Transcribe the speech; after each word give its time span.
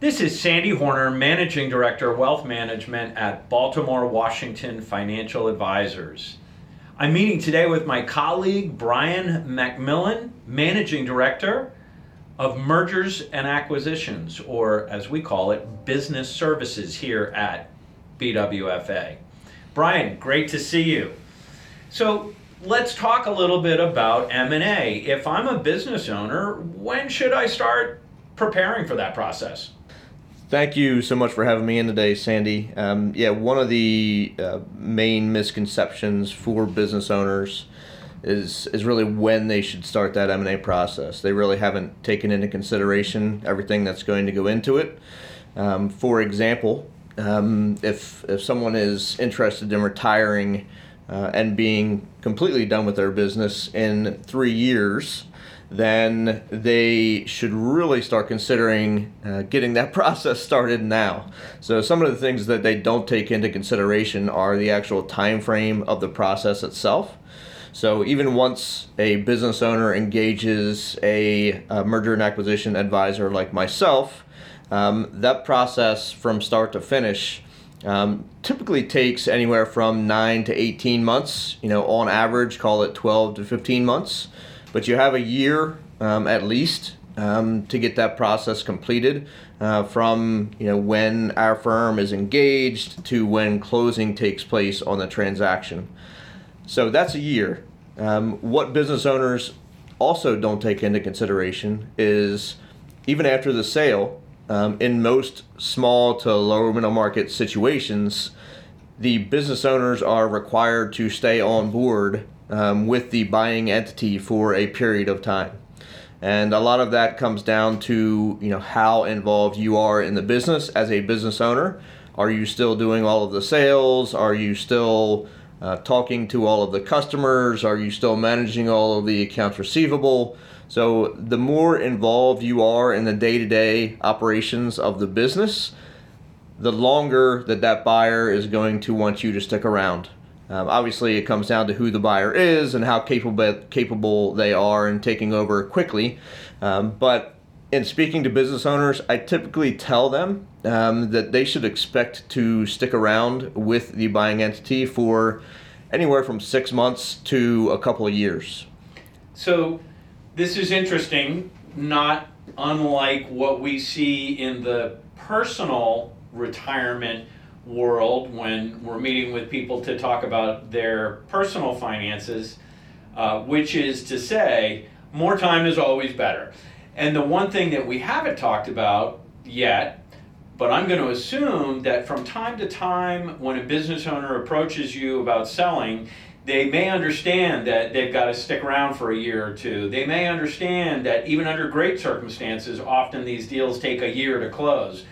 This 0.00 0.22
is 0.22 0.40
Sandy 0.40 0.70
Hornor, 0.70 1.10
Managing 1.10 1.68
Director, 1.68 2.10
of 2.10 2.16
Wealth 2.16 2.46
Management 2.46 3.18
at 3.18 3.50
Baltimore 3.50 4.06
Washington 4.06 4.80
Financial 4.80 5.46
Advisors. 5.46 6.38
I'm 6.98 7.12
meeting 7.12 7.38
today 7.38 7.66
with 7.66 7.84
my 7.84 8.00
colleague 8.00 8.78
Brian 8.78 9.44
MacMillan, 9.44 10.30
Managing 10.46 11.04
Director 11.04 11.74
of 12.38 12.56
Mergers 12.56 13.28
and 13.30 13.46
Acquisitions, 13.46 14.40
or 14.40 14.88
as 14.88 15.10
we 15.10 15.20
call 15.20 15.50
it, 15.50 15.84
Business 15.84 16.34
Services 16.34 16.96
here 16.96 17.30
at 17.36 17.70
BWFA. 18.18 19.18
Brian, 19.74 20.18
great 20.18 20.48
to 20.48 20.58
see 20.58 20.82
you. 20.82 21.12
So, 21.90 22.34
let's 22.64 22.94
talk 22.94 23.26
a 23.26 23.30
little 23.30 23.60
bit 23.60 23.80
about 23.80 24.32
M&A. 24.32 25.00
If 25.00 25.26
I'm 25.26 25.46
a 25.46 25.58
business 25.58 26.08
owner, 26.08 26.54
when 26.54 27.10
should 27.10 27.34
I 27.34 27.44
start 27.44 28.00
preparing 28.34 28.88
for 28.88 28.94
that 28.94 29.12
process? 29.12 29.72
Thank 30.50 30.76
you 30.76 31.00
so 31.00 31.14
much 31.14 31.30
for 31.30 31.44
having 31.44 31.64
me 31.64 31.78
in 31.78 31.86
today, 31.86 32.16
Sandy. 32.16 32.72
Um, 32.76 33.12
yeah, 33.14 33.30
one 33.30 33.56
of 33.56 33.68
the 33.68 34.34
uh, 34.36 34.58
main 34.76 35.30
misconceptions 35.30 36.32
for 36.32 36.66
business 36.66 37.08
owners 37.08 37.66
is 38.24 38.66
is 38.66 38.84
really 38.84 39.04
when 39.04 39.46
they 39.46 39.62
should 39.62 39.86
start 39.86 40.12
that 40.14 40.28
M 40.28 40.40
and 40.40 40.48
A 40.48 40.58
process. 40.58 41.22
They 41.22 41.32
really 41.32 41.58
haven't 41.58 42.02
taken 42.02 42.32
into 42.32 42.48
consideration 42.48 43.42
everything 43.46 43.84
that's 43.84 44.02
going 44.02 44.26
to 44.26 44.32
go 44.32 44.48
into 44.48 44.76
it. 44.76 44.98
Um, 45.54 45.88
for 45.88 46.20
example, 46.20 46.90
um, 47.16 47.76
if 47.82 48.24
if 48.28 48.42
someone 48.42 48.74
is 48.74 49.20
interested 49.20 49.72
in 49.72 49.80
retiring 49.80 50.66
uh, 51.08 51.30
and 51.32 51.56
being 51.56 52.08
completely 52.22 52.66
done 52.66 52.86
with 52.86 52.96
their 52.96 53.12
business 53.12 53.72
in 53.72 54.20
three 54.24 54.50
years 54.50 55.26
then 55.70 56.42
they 56.50 57.24
should 57.26 57.52
really 57.52 58.02
start 58.02 58.26
considering 58.26 59.12
uh, 59.24 59.42
getting 59.42 59.74
that 59.74 59.92
process 59.92 60.40
started 60.40 60.82
now. 60.82 61.30
So 61.60 61.80
some 61.80 62.02
of 62.02 62.10
the 62.10 62.16
things 62.16 62.46
that 62.46 62.62
they 62.62 62.74
don't 62.74 63.06
take 63.06 63.30
into 63.30 63.48
consideration 63.48 64.28
are 64.28 64.56
the 64.56 64.70
actual 64.70 65.04
time 65.04 65.40
frame 65.40 65.84
of 65.84 66.00
the 66.00 66.08
process 66.08 66.62
itself. 66.62 67.16
So 67.72 68.04
even 68.04 68.34
once 68.34 68.88
a 68.98 69.16
business 69.16 69.62
owner 69.62 69.94
engages 69.94 70.98
a, 71.04 71.62
a 71.70 71.84
merger 71.84 72.12
and 72.12 72.22
acquisition 72.22 72.74
advisor 72.74 73.30
like 73.30 73.52
myself, 73.52 74.24
um, 74.72 75.08
that 75.12 75.44
process 75.44 76.10
from 76.10 76.40
start 76.40 76.72
to 76.72 76.80
finish 76.80 77.42
um, 77.84 78.24
typically 78.42 78.82
takes 78.82 79.28
anywhere 79.28 79.64
from 79.64 80.08
9 80.08 80.44
to 80.44 80.54
18 80.54 81.04
months. 81.04 81.58
You 81.62 81.68
know, 81.68 81.86
on 81.86 82.08
average, 82.08 82.58
call 82.58 82.82
it 82.82 82.92
12 82.94 83.36
to 83.36 83.44
15 83.44 83.84
months 83.84 84.28
but 84.72 84.88
you 84.88 84.96
have 84.96 85.14
a 85.14 85.20
year 85.20 85.78
um, 86.00 86.26
at 86.26 86.44
least 86.44 86.96
um, 87.16 87.66
to 87.66 87.78
get 87.78 87.96
that 87.96 88.16
process 88.16 88.62
completed 88.62 89.26
uh, 89.60 89.84
from 89.84 90.50
you 90.58 90.66
know 90.66 90.76
when 90.76 91.32
our 91.32 91.54
firm 91.54 91.98
is 91.98 92.12
engaged 92.12 93.04
to 93.04 93.26
when 93.26 93.60
closing 93.60 94.14
takes 94.14 94.44
place 94.44 94.80
on 94.82 94.98
the 94.98 95.06
transaction. 95.06 95.88
So 96.66 96.88
that's 96.90 97.14
a 97.14 97.18
year. 97.18 97.64
Um, 97.98 98.38
what 98.40 98.72
business 98.72 99.04
owners 99.04 99.52
also 99.98 100.36
don't 100.36 100.62
take 100.62 100.82
into 100.82 101.00
consideration 101.00 101.90
is 101.98 102.56
even 103.06 103.26
after 103.26 103.52
the 103.52 103.64
sale, 103.64 104.22
um, 104.48 104.76
in 104.80 105.02
most 105.02 105.44
small 105.58 106.16
to 106.16 106.34
lower 106.34 106.72
middle 106.72 106.90
market 106.90 107.30
situations, 107.30 108.30
the 108.98 109.18
business 109.18 109.64
owners 109.64 110.02
are 110.02 110.28
required 110.28 110.92
to 110.94 111.08
stay 111.10 111.40
on 111.40 111.70
board 111.70 112.26
um, 112.50 112.86
with 112.86 113.10
the 113.10 113.24
buying 113.24 113.70
entity 113.70 114.18
for 114.18 114.54
a 114.54 114.66
period 114.66 115.08
of 115.08 115.22
time. 115.22 115.52
And 116.22 116.52
a 116.52 116.60
lot 116.60 116.80
of 116.80 116.90
that 116.90 117.16
comes 117.16 117.42
down 117.42 117.80
to 117.80 118.38
you 118.40 118.50
know 118.50 118.58
how 118.58 119.04
involved 119.04 119.56
you 119.56 119.78
are 119.78 120.02
in 120.02 120.14
the 120.14 120.22
business 120.22 120.68
as 120.70 120.90
a 120.90 121.00
business 121.00 121.40
owner. 121.40 121.80
Are 122.16 122.30
you 122.30 122.44
still 122.44 122.76
doing 122.76 123.04
all 123.04 123.24
of 123.24 123.32
the 123.32 123.40
sales? 123.40 124.12
Are 124.14 124.34
you 124.34 124.54
still 124.54 125.28
uh, 125.62 125.76
talking 125.76 126.28
to 126.28 126.46
all 126.46 126.62
of 126.62 126.72
the 126.72 126.80
customers? 126.80 127.64
Are 127.64 127.76
you 127.76 127.90
still 127.90 128.16
managing 128.16 128.68
all 128.68 128.98
of 128.98 129.06
the 129.06 129.22
accounts 129.22 129.58
receivable? 129.58 130.36
So 130.68 131.14
the 131.18 131.38
more 131.38 131.78
involved 131.78 132.42
you 132.42 132.62
are 132.62 132.92
in 132.92 133.04
the 133.04 133.12
day-to-day 133.12 133.98
operations 134.02 134.78
of 134.78 135.00
the 135.00 135.06
business, 135.06 135.72
the 136.58 136.70
longer 136.70 137.42
that 137.46 137.60
that 137.62 137.84
buyer 137.84 138.30
is 138.30 138.46
going 138.46 138.80
to 138.80 138.94
want 138.94 139.24
you 139.24 139.32
to 139.32 139.40
stick 139.40 139.64
around. 139.64 140.10
Um, 140.50 140.68
obviously, 140.68 141.16
it 141.16 141.22
comes 141.22 141.46
down 141.46 141.68
to 141.68 141.74
who 141.74 141.92
the 141.92 142.00
buyer 142.00 142.34
is 142.34 142.74
and 142.74 142.84
how 142.84 142.98
capable 142.98 143.54
capable 143.70 144.34
they 144.34 144.52
are 144.52 144.88
in 144.88 145.00
taking 145.00 145.32
over 145.32 145.62
quickly. 145.62 146.18
Um, 146.60 146.90
but 146.90 147.36
in 147.70 147.84
speaking 147.84 148.24
to 148.24 148.30
business 148.30 148.66
owners, 148.66 149.00
I 149.08 149.18
typically 149.18 149.72
tell 149.74 150.10
them 150.10 150.48
um, 150.64 151.12
that 151.12 151.30
they 151.30 151.44
should 151.44 151.64
expect 151.64 152.28
to 152.30 152.66
stick 152.66 152.92
around 152.92 153.54
with 153.54 153.92
the 153.92 154.08
buying 154.08 154.42
entity 154.42 154.86
for 154.86 155.40
anywhere 155.92 156.24
from 156.24 156.40
six 156.40 156.72
months 156.72 157.14
to 157.24 157.70
a 157.70 157.78
couple 157.78 158.08
of 158.08 158.12
years. 158.12 158.66
So, 159.34 159.80
this 160.34 160.56
is 160.56 160.72
interesting, 160.72 161.50
not 161.76 162.26
unlike 162.58 163.28
what 163.28 163.60
we 163.60 163.78
see 163.78 164.32
in 164.32 164.64
the 164.64 164.98
personal 165.16 166.16
retirement 166.32 167.28
world 167.66 168.34
when 168.34 168.82
we're 168.82 168.98
meeting 168.98 169.32
with 169.32 169.50
people 169.50 169.80
to 169.82 169.98
talk 169.98 170.24
about 170.24 170.70
their 170.70 171.20
personal 171.28 171.74
finances, 171.74 172.58
uh, 173.16 173.40
which 173.40 173.74
is 173.74 174.04
to 174.04 174.18
say, 174.18 174.86
more 175.12 175.36
time 175.36 175.66
is 175.66 175.78
always 175.78 176.12
better. 176.12 176.52
And 176.96 177.14
the 177.14 177.22
one 177.22 177.50
thing 177.50 177.70
that 177.70 177.86
we 177.86 177.98
haven't 177.98 178.38
talked 178.38 178.68
about 178.68 179.20
yet, 179.44 180.04
but 180.56 180.70
I'm 180.70 180.88
going 180.88 181.00
to 181.00 181.10
assume 181.10 181.82
that 181.82 182.06
from 182.06 182.24
time 182.24 182.58
to 182.58 182.68
time, 182.68 183.40
when 183.40 183.58
a 183.58 183.62
business 183.62 184.06
owner 184.06 184.42
approaches 184.42 184.94
you 184.94 185.20
about 185.20 185.48
selling, 185.48 186.08
they 186.44 186.66
may 186.70 186.88
understand 186.88 187.66
that 187.66 187.92
they've 187.92 188.12
got 188.12 188.26
to 188.26 188.34
stick 188.34 188.64
around 188.64 188.94
for 188.94 189.10
a 189.10 189.16
year 189.16 189.46
or 189.46 189.54
two. 189.54 189.88
They 189.88 190.06
may 190.06 190.26
understand 190.26 191.06
that 191.06 191.26
even 191.26 191.46
under 191.46 191.68
great 191.68 192.00
circumstances, 192.00 192.80
often 192.80 193.24
these 193.24 193.48
deals 193.48 193.78
take 193.78 194.02
a 194.02 194.14
year 194.14 194.40
to 194.40 194.50
close. 194.50 195.04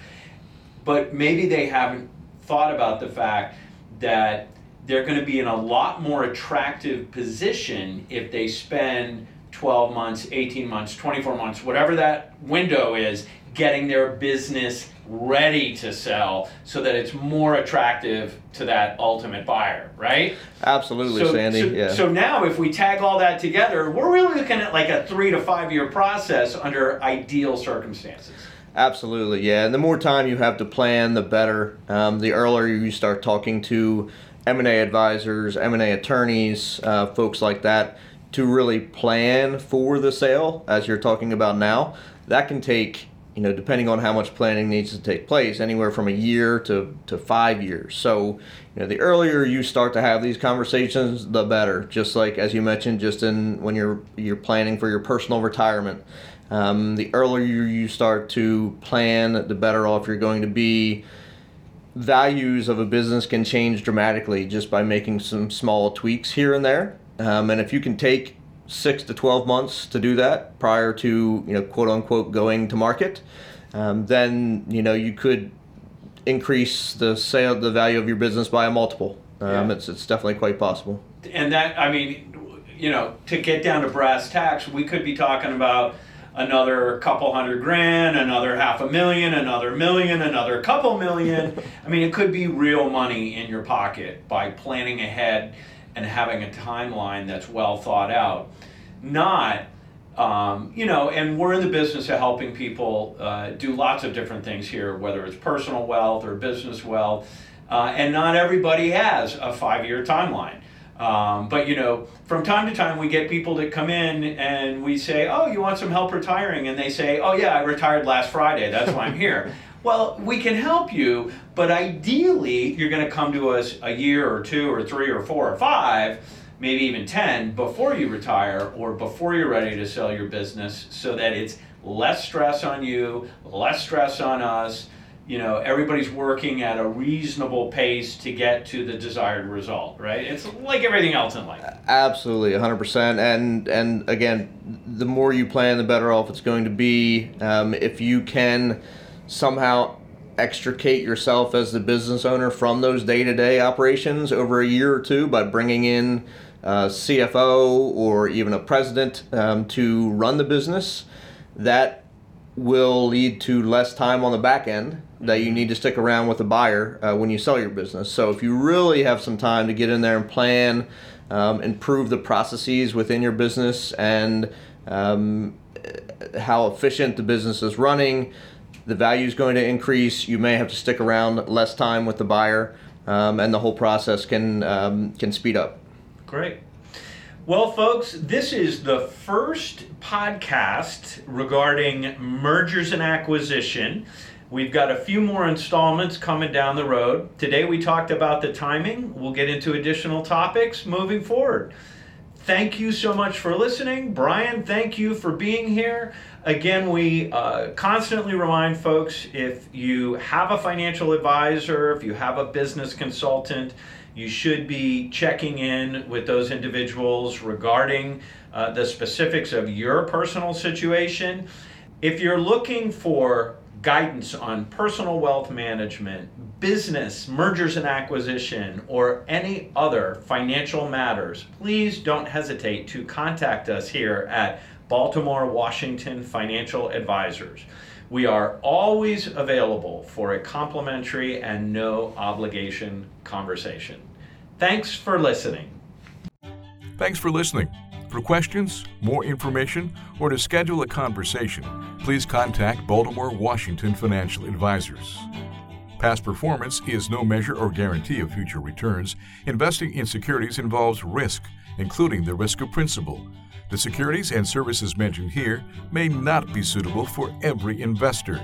But 0.84 1.14
maybe 1.14 1.48
they 1.48 1.66
haven't 1.66 2.10
thought 2.48 2.74
about 2.74 2.98
the 2.98 3.08
fact 3.08 3.56
that 4.00 4.48
they're 4.86 5.04
going 5.04 5.20
to 5.20 5.24
be 5.24 5.38
in 5.38 5.46
a 5.46 5.54
lot 5.54 6.00
more 6.00 6.24
attractive 6.24 7.10
position 7.10 8.06
if 8.08 8.32
they 8.32 8.48
spend 8.48 9.26
12 9.52 9.92
months, 9.94 10.26
18 10.32 10.66
months, 10.66 10.96
24 10.96 11.36
months, 11.36 11.62
whatever 11.62 11.94
that 11.96 12.42
window 12.42 12.94
is, 12.94 13.26
getting 13.54 13.86
their 13.86 14.12
business 14.12 14.90
ready 15.06 15.74
to 15.74 15.92
sell 15.92 16.50
so 16.64 16.82
that 16.82 16.94
it's 16.94 17.12
more 17.12 17.56
attractive 17.56 18.40
to 18.52 18.64
that 18.66 18.98
ultimate 18.98 19.44
buyer, 19.44 19.90
right? 19.96 20.36
Absolutely, 20.62 21.24
so, 21.24 21.32
Sandy. 21.32 21.60
So, 21.60 21.66
yeah. 21.66 21.92
so 21.92 22.08
now 22.08 22.44
if 22.44 22.58
we 22.58 22.72
tag 22.72 23.02
all 23.02 23.18
that 23.18 23.40
together, 23.40 23.90
we're 23.90 24.12
really 24.12 24.34
looking 24.34 24.60
at 24.60 24.72
like 24.72 24.88
a 24.88 25.06
three 25.06 25.30
to 25.30 25.40
five 25.40 25.72
year 25.72 25.90
process 25.90 26.54
under 26.54 27.02
ideal 27.02 27.56
circumstances. 27.56 28.34
Absolutely, 28.74 29.40
yeah. 29.42 29.64
And 29.64 29.74
the 29.74 29.78
more 29.78 29.98
time 29.98 30.28
you 30.28 30.36
have 30.36 30.56
to 30.58 30.64
plan, 30.64 31.14
the 31.14 31.22
better. 31.22 31.78
Um, 31.88 32.20
the 32.20 32.32
earlier 32.32 32.66
you 32.66 32.90
start 32.90 33.22
talking 33.22 33.60
to 33.62 34.10
M&A 34.46 34.80
advisors, 34.80 35.56
M&A 35.56 35.92
attorneys, 35.92 36.80
uh, 36.82 37.06
folks 37.14 37.42
like 37.42 37.62
that, 37.62 37.98
to 38.32 38.44
really 38.44 38.80
plan 38.80 39.58
for 39.58 39.98
the 39.98 40.12
sale, 40.12 40.64
as 40.68 40.86
you're 40.86 40.98
talking 40.98 41.32
about 41.32 41.56
now, 41.56 41.94
that 42.28 42.46
can 42.46 42.60
take, 42.60 43.08
you 43.34 43.42
know, 43.42 43.52
depending 43.52 43.88
on 43.88 43.98
how 43.98 44.12
much 44.12 44.34
planning 44.34 44.68
needs 44.68 44.90
to 44.92 45.00
take 45.00 45.26
place, 45.26 45.60
anywhere 45.60 45.90
from 45.90 46.08
a 46.08 46.12
year 46.12 46.60
to, 46.60 46.96
to 47.06 47.18
five 47.18 47.62
years. 47.62 47.96
So, 47.96 48.38
you 48.74 48.82
know, 48.82 48.86
the 48.86 49.00
earlier 49.00 49.44
you 49.44 49.62
start 49.62 49.92
to 49.94 50.00
have 50.00 50.22
these 50.22 50.36
conversations, 50.36 51.26
the 51.28 51.44
better. 51.44 51.84
Just 51.84 52.14
like 52.14 52.38
as 52.38 52.54
you 52.54 52.62
mentioned, 52.62 53.00
just 53.00 53.22
in 53.22 53.60
when 53.60 53.74
you're 53.74 54.00
you're 54.16 54.36
planning 54.36 54.78
for 54.78 54.88
your 54.88 55.00
personal 55.00 55.40
retirement. 55.40 56.04
Um, 56.50 56.96
the 56.96 57.10
earlier 57.14 57.44
you 57.44 57.88
start 57.88 58.28
to 58.30 58.76
plan, 58.80 59.32
the 59.32 59.54
better 59.54 59.86
off 59.86 60.06
you're 60.06 60.16
going 60.16 60.42
to 60.42 60.48
be. 60.48 61.04
Values 61.94 62.68
of 62.68 62.78
a 62.78 62.84
business 62.84 63.26
can 63.26 63.44
change 63.44 63.82
dramatically 63.82 64.46
just 64.46 64.70
by 64.70 64.82
making 64.82 65.20
some 65.20 65.50
small 65.50 65.90
tweaks 65.90 66.32
here 66.32 66.54
and 66.54 66.64
there. 66.64 66.98
Um, 67.18 67.50
and 67.50 67.60
if 67.60 67.72
you 67.72 67.80
can 67.80 67.96
take 67.96 68.36
six 68.66 69.02
to 69.02 69.14
12 69.14 69.46
months 69.46 69.86
to 69.86 69.98
do 69.98 70.14
that 70.16 70.58
prior 70.58 70.92
to, 70.92 71.44
you 71.46 71.54
know, 71.54 71.62
quote 71.62 71.88
unquote, 71.88 72.30
going 72.30 72.68
to 72.68 72.76
market, 72.76 73.20
um, 73.74 74.06
then, 74.06 74.64
you 74.68 74.82
know, 74.82 74.94
you 74.94 75.12
could 75.12 75.50
increase 76.24 76.94
the 76.94 77.16
sale, 77.16 77.58
the 77.58 77.70
value 77.70 77.98
of 77.98 78.06
your 78.06 78.16
business 78.16 78.48
by 78.48 78.66
a 78.66 78.70
multiple. 78.70 79.18
Um, 79.40 79.70
yeah. 79.70 79.76
It's 79.76 79.88
it's 79.88 80.06
definitely 80.06 80.34
quite 80.34 80.58
possible. 80.58 81.02
And 81.32 81.52
that 81.52 81.78
I 81.78 81.90
mean, 81.90 82.62
you 82.76 82.90
know, 82.90 83.16
to 83.26 83.40
get 83.40 83.62
down 83.62 83.82
to 83.82 83.88
brass 83.88 84.30
tacks, 84.30 84.68
we 84.68 84.84
could 84.84 85.04
be 85.04 85.16
talking 85.16 85.52
about 85.52 85.94
another 86.34 86.98
couple 86.98 87.32
hundred 87.32 87.62
grand, 87.62 88.16
another 88.16 88.56
half 88.56 88.80
a 88.80 88.88
million, 88.88 89.34
another 89.34 89.74
million, 89.74 90.22
another 90.22 90.62
couple 90.62 90.98
million. 90.98 91.58
I 91.86 91.88
mean, 91.88 92.02
it 92.02 92.12
could 92.12 92.32
be 92.32 92.46
real 92.46 92.90
money 92.90 93.34
in 93.34 93.50
your 93.50 93.62
pocket 93.62 94.26
by 94.28 94.50
planning 94.50 95.00
ahead 95.00 95.54
and 95.94 96.04
having 96.04 96.42
a 96.42 96.48
timeline 96.48 97.26
that's 97.26 97.48
well 97.48 97.76
thought 97.76 98.10
out. 98.10 98.50
Not 99.02 99.66
um, 100.18 100.72
you 100.74 100.84
know, 100.84 101.10
and 101.10 101.38
we're 101.38 101.52
in 101.52 101.60
the 101.60 101.68
business 101.68 102.08
of 102.08 102.18
helping 102.18 102.52
people 102.52 103.16
uh, 103.20 103.50
do 103.50 103.76
lots 103.76 104.02
of 104.02 104.14
different 104.14 104.44
things 104.44 104.66
here, 104.66 104.96
whether 104.96 105.24
it's 105.24 105.36
personal 105.36 105.86
wealth 105.86 106.24
or 106.24 106.34
business 106.34 106.84
wealth. 106.84 107.30
Uh, 107.70 107.92
and 107.94 108.12
not 108.12 108.34
everybody 108.34 108.90
has 108.90 109.36
a 109.36 109.52
five 109.52 109.84
year 109.84 110.04
timeline. 110.04 110.60
Um, 110.98 111.48
but 111.48 111.68
you 111.68 111.76
know, 111.76 112.08
from 112.26 112.42
time 112.42 112.68
to 112.68 112.74
time, 112.74 112.98
we 112.98 113.08
get 113.08 113.30
people 113.30 113.54
that 113.56 113.70
come 113.70 113.88
in 113.88 114.24
and 114.24 114.82
we 114.82 114.98
say, 114.98 115.28
"Oh, 115.28 115.46
you 115.46 115.60
want 115.60 115.78
some 115.78 115.90
help 115.90 116.12
retiring?" 116.12 116.68
And 116.68 116.78
they 116.78 116.90
say, 116.90 117.20
"Oh 117.20 117.34
yeah, 117.34 117.54
I 117.54 117.62
retired 117.62 118.04
last 118.06 118.30
Friday. 118.30 118.70
That's 118.70 118.92
why 118.92 119.06
I'm 119.06 119.18
here." 119.18 119.54
well, 119.84 120.20
we 120.24 120.40
can 120.40 120.56
help 120.56 120.92
you, 120.92 121.32
but 121.54 121.70
ideally, 121.70 122.74
you're 122.74 122.90
going 122.90 123.04
to 123.04 123.10
come 123.10 123.32
to 123.32 123.50
us 123.50 123.78
a 123.80 123.94
year 123.94 124.28
or 124.28 124.42
two 124.42 124.68
or 124.68 124.82
three 124.82 125.08
or 125.08 125.22
four 125.22 125.48
or 125.48 125.56
five 125.56 126.18
maybe 126.60 126.84
even 126.84 127.06
10 127.06 127.52
before 127.52 127.94
you 127.94 128.08
retire 128.08 128.72
or 128.76 128.92
before 128.92 129.34
you're 129.34 129.48
ready 129.48 129.76
to 129.76 129.86
sell 129.86 130.12
your 130.12 130.26
business 130.26 130.86
so 130.90 131.14
that 131.16 131.32
it's 131.32 131.58
less 131.84 132.24
stress 132.24 132.64
on 132.64 132.82
you, 132.82 133.28
less 133.44 133.82
stress 133.82 134.20
on 134.20 134.42
us. 134.42 134.88
You 135.28 135.36
know, 135.36 135.58
everybody's 135.58 136.10
working 136.10 136.62
at 136.62 136.78
a 136.78 136.88
reasonable 136.88 137.68
pace 137.68 138.16
to 138.18 138.32
get 138.32 138.64
to 138.66 138.86
the 138.86 138.94
desired 138.94 139.46
result, 139.46 140.00
right? 140.00 140.24
It's 140.24 140.46
like 140.62 140.84
everything 140.84 141.12
else 141.12 141.36
in 141.36 141.46
life. 141.46 141.62
Absolutely, 141.86 142.52
100%. 142.52 143.18
And 143.18 143.68
and 143.68 144.08
again, 144.08 144.82
the 144.86 145.04
more 145.04 145.34
you 145.34 145.44
plan, 145.44 145.76
the 145.76 145.84
better 145.84 146.10
off 146.10 146.30
it's 146.30 146.40
going 146.40 146.64
to 146.64 146.70
be. 146.70 147.30
Um, 147.42 147.74
if 147.74 148.00
you 148.00 148.22
can 148.22 148.80
somehow 149.26 149.96
extricate 150.38 151.02
yourself 151.02 151.54
as 151.54 151.72
the 151.72 151.80
business 151.80 152.24
owner 152.24 152.50
from 152.50 152.80
those 152.80 153.04
day-to-day 153.04 153.60
operations 153.60 154.32
over 154.32 154.62
a 154.62 154.66
year 154.66 154.94
or 154.94 155.00
two 155.00 155.26
by 155.26 155.42
bringing 155.42 155.84
in 155.84 156.24
uh, 156.62 156.86
CFO 156.86 157.68
or 157.68 158.28
even 158.28 158.52
a 158.52 158.58
president 158.58 159.24
um, 159.32 159.66
to 159.66 160.10
run 160.10 160.38
the 160.38 160.44
business, 160.44 161.04
that 161.56 162.04
will 162.58 163.06
lead 163.06 163.40
to 163.42 163.62
less 163.62 163.94
time 163.94 164.24
on 164.24 164.32
the 164.32 164.38
back 164.38 164.66
end 164.66 165.00
that 165.20 165.36
you 165.36 165.50
need 165.50 165.68
to 165.68 165.74
stick 165.74 165.96
around 165.96 166.28
with 166.28 166.38
the 166.38 166.44
buyer 166.44 166.98
uh, 167.02 167.14
when 167.14 167.30
you 167.30 167.38
sell 167.38 167.58
your 167.58 167.68
business. 167.70 168.10
So 168.10 168.30
if 168.30 168.42
you 168.42 168.56
really 168.56 169.02
have 169.04 169.20
some 169.20 169.36
time 169.36 169.66
to 169.66 169.72
get 169.72 169.88
in 169.88 170.00
there 170.00 170.16
and 170.16 170.28
plan, 170.28 170.86
um, 171.30 171.62
improve 171.62 172.10
the 172.10 172.16
processes 172.16 172.94
within 172.94 173.22
your 173.22 173.32
business 173.32 173.92
and 173.92 174.52
um, 174.86 175.58
how 176.38 176.66
efficient 176.66 177.16
the 177.16 177.22
business 177.22 177.62
is 177.62 177.78
running, 177.78 178.32
the 178.86 178.94
value 178.94 179.26
is 179.26 179.34
going 179.34 179.54
to 179.54 179.64
increase. 179.64 180.28
You 180.28 180.38
may 180.38 180.56
have 180.56 180.68
to 180.68 180.76
stick 180.76 181.00
around 181.00 181.48
less 181.48 181.74
time 181.74 182.06
with 182.06 182.18
the 182.18 182.24
buyer, 182.24 182.76
um, 183.06 183.38
and 183.38 183.52
the 183.52 183.58
whole 183.58 183.74
process 183.74 184.24
can 184.24 184.62
um, 184.62 185.12
can 185.14 185.32
speed 185.32 185.56
up. 185.56 185.78
Great. 186.26 186.58
Well, 187.48 187.72
folks, 187.72 188.12
this 188.12 188.52
is 188.52 188.82
the 188.82 189.08
first 189.08 189.86
podcast 190.00 191.22
regarding 191.26 192.20
mergers 192.20 192.92
and 192.92 193.00
acquisition. 193.00 194.04
We've 194.50 194.70
got 194.70 194.90
a 194.90 194.96
few 194.96 195.22
more 195.22 195.48
installments 195.48 196.18
coming 196.18 196.52
down 196.52 196.76
the 196.76 196.84
road. 196.84 197.38
Today 197.38 197.64
we 197.64 197.80
talked 197.82 198.10
about 198.10 198.42
the 198.42 198.52
timing. 198.52 199.14
We'll 199.14 199.32
get 199.32 199.48
into 199.48 199.72
additional 199.72 200.22
topics 200.22 200.84
moving 200.84 201.22
forward. 201.22 201.72
Thank 202.36 202.78
you 202.78 202.92
so 202.92 203.14
much 203.14 203.38
for 203.38 203.56
listening. 203.56 204.12
Brian, 204.12 204.62
thank 204.62 204.98
you 204.98 205.14
for 205.14 205.32
being 205.32 205.68
here. 205.68 206.12
Again, 206.44 206.90
we 206.90 207.32
uh, 207.32 207.70
constantly 207.70 208.34
remind 208.34 208.76
folks 208.76 209.26
if 209.32 209.74
you 209.74 210.14
have 210.16 210.50
a 210.50 210.58
financial 210.58 211.12
advisor, 211.12 211.92
if 211.92 212.04
you 212.04 212.12
have 212.12 212.36
a 212.36 212.44
business 212.44 212.92
consultant, 212.92 213.72
you 214.18 214.28
should 214.28 214.66
be 214.66 215.08
checking 215.10 215.58
in 215.58 216.08
with 216.08 216.26
those 216.26 216.50
individuals 216.50 217.40
regarding 217.40 218.20
uh, 218.52 218.72
the 218.72 218.84
specifics 218.84 219.52
of 219.52 219.70
your 219.70 220.02
personal 220.06 220.52
situation. 220.52 221.46
If 222.02 222.20
you're 222.20 222.40
looking 222.40 222.90
for 222.90 223.58
guidance 223.80 224.34
on 224.34 224.64
personal 224.64 225.20
wealth 225.20 225.52
management, 225.52 226.28
business, 226.58 227.28
mergers 227.28 227.76
and 227.76 227.86
acquisition, 227.86 228.82
or 228.88 229.24
any 229.28 229.70
other 229.76 230.16
financial 230.26 230.88
matters, 230.88 231.44
please 231.60 232.00
don't 232.00 232.26
hesitate 232.26 232.88
to 232.88 233.04
contact 233.04 233.68
us 233.68 233.88
here 233.88 234.26
at 234.32 234.60
Baltimore 234.88 235.46
Washington 235.46 236.24
Financial 236.24 236.88
Advisors. 236.88 237.60
We 238.10 238.26
are 238.26 238.56
always 238.62 239.28
available 239.28 240.02
for 240.02 240.32
a 240.32 240.40
complimentary 240.40 241.40
and 241.40 241.72
no 241.72 242.14
obligation 242.16 243.06
conversation. 243.22 244.00
Thanks 244.58 244.92
for 244.92 245.20
listening. 245.20 245.70
Thanks 246.96 247.18
for 247.20 247.30
listening. 247.30 247.68
For 248.08 248.20
questions, 248.20 248.84
more 249.00 249.24
information, 249.24 249.94
or 250.18 250.30
to 250.30 250.38
schedule 250.38 250.82
a 250.82 250.86
conversation, 250.86 251.64
please 252.00 252.26
contact 252.26 252.84
Baltimore 252.84 253.30
Washington 253.32 253.94
Financial 253.94 254.46
Advisors. 254.46 255.16
Past 256.00 256.24
performance 256.24 256.80
is 256.88 257.08
no 257.08 257.24
measure 257.24 257.54
or 257.54 257.70
guarantee 257.70 258.18
of 258.18 258.32
future 258.32 258.58
returns. 258.58 259.14
Investing 259.46 259.94
in 259.94 260.06
securities 260.06 260.58
involves 260.58 261.04
risk, 261.04 261.44
including 261.78 262.24
the 262.24 262.34
risk 262.34 262.60
of 262.60 262.72
principal. 262.72 263.28
The 263.70 263.78
securities 263.78 264.32
and 264.32 264.46
services 264.46 264.96
mentioned 264.96 265.30
here 265.30 265.62
may 265.92 266.08
not 266.08 266.52
be 266.52 266.64
suitable 266.64 267.06
for 267.06 267.32
every 267.42 267.80
investor. 267.80 268.40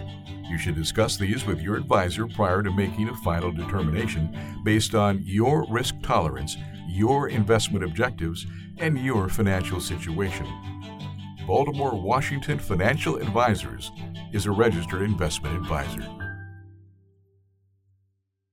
You 0.48 0.58
should 0.58 0.74
discuss 0.74 1.16
these 1.16 1.46
with 1.46 1.60
your 1.60 1.76
advisor 1.76 2.26
prior 2.26 2.62
to 2.62 2.70
making 2.70 3.08
a 3.08 3.16
final 3.16 3.50
determination 3.50 4.36
based 4.64 4.94
on 4.94 5.22
your 5.24 5.66
risk 5.70 5.94
tolerance, 6.02 6.56
your 6.88 7.28
investment 7.28 7.84
objectives, 7.84 8.46
and 8.78 8.98
your 8.98 9.28
financial 9.28 9.80
situation. 9.80 10.46
Baltimore 11.46 11.94
Washington 11.94 12.58
Financial 12.58 13.16
Advisors 13.16 13.90
is 14.32 14.46
a 14.46 14.50
registered 14.50 15.02
investment 15.02 15.56
advisor. 15.56 16.23